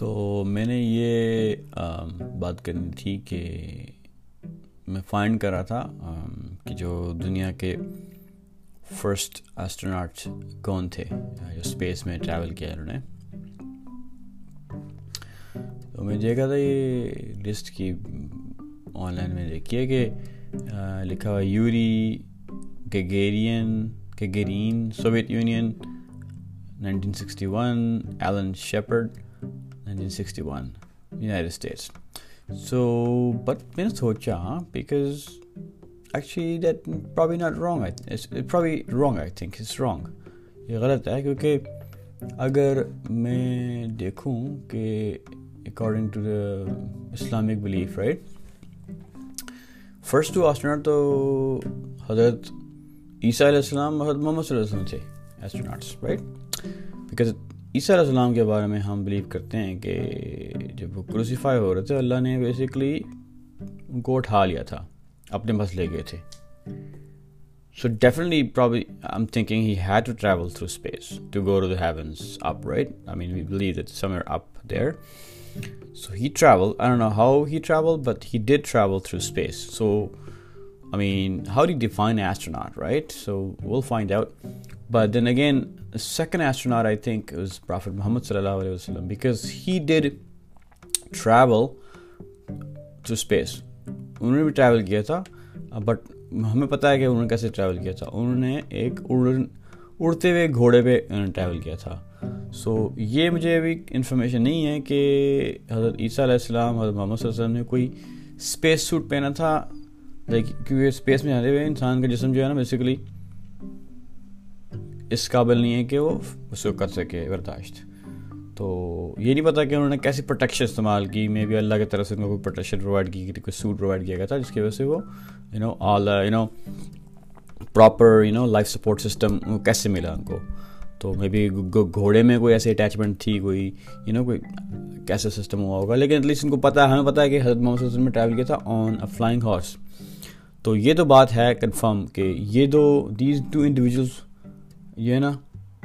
[0.00, 1.54] تو میں نے یہ
[2.40, 3.40] بات کرنی تھی کہ
[4.88, 5.80] میں فائنڈ کر رہا تھا
[6.64, 7.74] کہ جو دنیا کے
[8.92, 10.26] فرسٹ ایسٹروناٹ
[10.64, 12.98] کون تھے، جو اسپیس میں ٹریول کیا انہوں نے۔
[15.92, 17.10] تو میں دیکھا تھا، یہ
[17.46, 17.92] لسٹ کی
[18.94, 20.08] آن لائن میں دیکھی ہے کہ
[21.04, 22.18] لکھا ہوا Yuri,
[22.92, 23.88] Gagarin
[24.20, 25.72] Gagarin Soviet Union,
[26.80, 30.68] nineteen sixty one, Alan Shepard nineteen sixty one
[31.12, 31.90] United States
[32.60, 32.80] so
[33.46, 34.36] but میں نے سوچا
[34.72, 35.28] because
[36.14, 37.84] actually that probably not wrong
[38.50, 40.06] probably wrong I think it's wrong
[40.68, 41.58] یہ غلط ہے کیونکہ
[42.38, 44.34] اگر میں دیکھوں
[44.70, 45.18] کہ
[45.66, 46.72] according to the
[47.12, 48.22] Islamic belief right
[50.04, 51.60] first to astronaut تو
[52.08, 52.50] حضرت
[53.22, 56.20] عیسیٰ علیہ السلام حضرت محمد صلی اللہ علیہ وسلم تھے ایسٹروناٹس رائٹ
[57.10, 57.32] بیکاز
[57.74, 59.98] عیسیٰ علیہ السلام کے بارے میں ہم بلیو کرتے ہیں کہ
[60.76, 63.00] جب وہ کروسیفائی ہو رہے تھے، اللہ نے بیسکلی
[63.88, 64.84] ان کو اٹھا لیا تھا،
[65.30, 66.18] اپنے بس لے گئے تھے۔
[67.78, 71.68] So definitely probably I am thinking he had to travel through space to go to
[71.68, 74.90] the heavens up right I mean we believe that somewhere up there
[75.94, 80.06] so he travel I know how he travel but he did travel through space so
[80.92, 83.12] I mean, how do you define astronaut, right?
[83.12, 84.32] So we'll find out.
[84.90, 90.20] But then again, the second astronaut, I think, was Prophet Muhammad wasallam, because he did
[91.12, 91.76] travel
[93.04, 93.60] to space.
[94.20, 95.22] انہوں نے بھی travel کیا تھا
[95.84, 96.10] but
[96.52, 99.00] ہمیں پتہ ہے کہ انہوں نے کیسے ٹریول کیا تھا انہوں نے ایک
[100.00, 101.98] اڑتے ہوئے گھوڑے پہ انہوں نے ٹریول کیا تھا
[102.52, 105.00] سو یہ مجھے ابھی انفارمیشن نہیں ہے کہ
[105.70, 107.90] حضرت عیسیٰ علیہ السلام حضرت محمد صلی اللہ علیہ وسلم نے کوئی
[108.36, 109.52] اسپیس سوٹ پہنا تھا
[110.30, 112.96] لائک کیونکہ اسپیس میں جاتے ہوئے انسان کا جسم جو ہے نا بیسیکلی
[115.10, 116.18] اس قابل نہیں ہے کہ وہ
[116.50, 117.74] اس کو کر سکے، برداشت۔
[118.56, 121.84] تو یہ نہیں پتا کہ انہوں نے کیسی پروٹیکشن استعمال کی مے بی اللہ کی
[121.84, 124.50] طرف سے ان کو کوئی پروٹیکشن پرووائڈ کی، کوئی سوٹ پرووائڈ کیا گیا تھا، جس
[124.50, 124.98] کی وجہ سے وہ
[125.52, 126.46] you know all you know
[127.72, 130.38] proper you know life support system کیسے ملا ان کو۔
[130.98, 131.48] تو مے بی
[131.94, 133.70] گھوڑے میں کوئی ایسی اٹیچمنٹ تھی، کوئی
[134.06, 134.38] یو نو کوئی
[135.06, 137.40] کیسا سسٹم ہوا ہوگا۔ لیکن ایٹ لیسٹ ان کو پتا ہے ہمیں پتا ہے کہ
[137.40, 139.76] حضرت محمد صلی اللہ علیہ وسلم میں ٹریول کیا تھا آن اے فلائنگ ہارس
[140.64, 144.20] تو یہ تو بات ہے کنفرم کہ یہ دو دیز ٹو انڈیویژلس
[144.96, 145.30] یہ نا،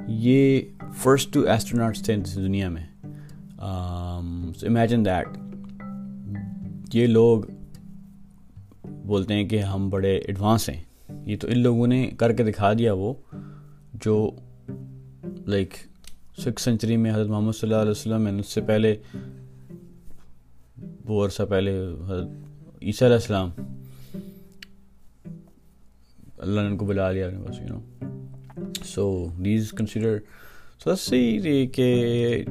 [0.08, 0.62] یہ
[0.94, 2.84] فرسٹ ٹو ایسٹروناٹس تھے دنیا میں.
[3.66, 5.38] Um, امیجن دیٹ
[6.94, 7.42] یہ لوگ
[9.06, 10.82] بولتے ہیں کہ ہم بڑے ایڈوانس ہیں.
[11.26, 13.14] یہ تو ان لوگوں نے کر کے دکھا دیا وہ،
[13.94, 14.30] جو
[15.48, 15.74] لائک
[16.38, 18.96] سکس سینچری میں حضرت محمد صلی اللہ علیہ وسلم اس سے پہلے،
[21.06, 21.78] وہ عرصہ پہلے
[22.08, 22.28] حضرت
[22.82, 23.50] عیسیٰ علیہ السلام
[26.38, 27.80] اللہ نے ان کو بلا لیا بس you know
[28.86, 29.06] so
[29.46, 30.18] these consider
[30.84, 31.88] so see کہ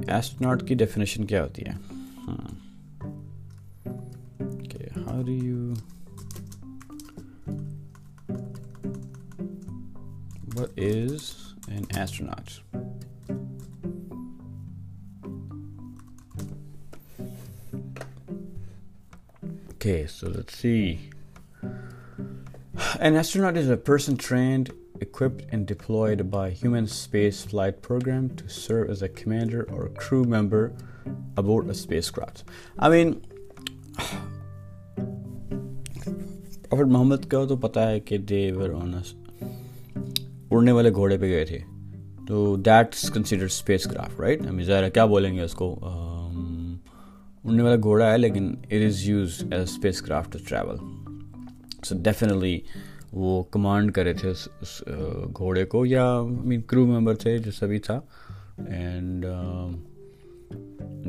[0.09, 1.77] ایسٹروناٹ کی ڈیفینیشن کیا ہوتی ہے.
[2.27, 2.55] ہاں.
[5.07, 5.73] How do you
[10.57, 11.31] what is
[11.69, 12.51] an astronaut
[19.77, 21.11] Okay, so let's see.
[22.99, 28.49] An astronaut is a person trained, equipped, and deployed by human space flight program to
[28.49, 30.73] serve as a commander or crew member
[31.37, 32.43] aboard a spacecraft.
[32.79, 33.23] I mean,
[36.69, 38.95] Prophet Muhammad کا تو پتہ ہے کہ دے ور آن
[40.51, 41.59] اڑنے والے گھوڑے پہ گئے تھے
[42.29, 45.75] تو that's consider spacecraft right ہم ظاہر کیا بولیں گے اس کو
[47.45, 49.63] اڑنے والا گھوڑا ہے لیکن it is use as
[50.03, 50.77] spacecraft to travel
[51.85, 52.59] so definitely
[53.13, 54.83] وہ کمانڈ کرے تھے اس اس
[55.37, 58.01] گھوڑے کو، یا مین کرو ممبر تھے جو سبھی تھا۔
[58.69, 59.27] اینڈ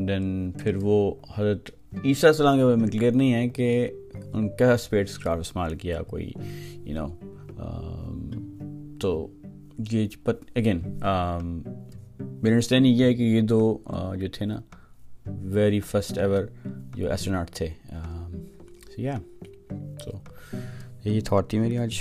[0.07, 1.69] دین پھر وہ حضرت
[2.03, 3.87] عیسیٰ السلام کے بارے میں کلیئر نہیں ہے کہ
[4.33, 6.31] ان کا اسپیس کرافٹ استعمال کیا، کوئی
[6.83, 7.07] یو نو
[9.01, 9.28] تو
[9.91, 10.07] یہ
[10.55, 13.78] اگین میرا انڈرسٹینڈنگ یہ ہے کہ یہ دو
[14.19, 14.59] جو تھے نا
[15.53, 16.43] ویری فسٹ ایور
[16.95, 17.67] جو ایسٹروناٹ تھے۔
[18.97, 19.17] یا
[20.05, 20.11] تو
[21.05, 21.96] یہی تھاٹ تھی میری آج۔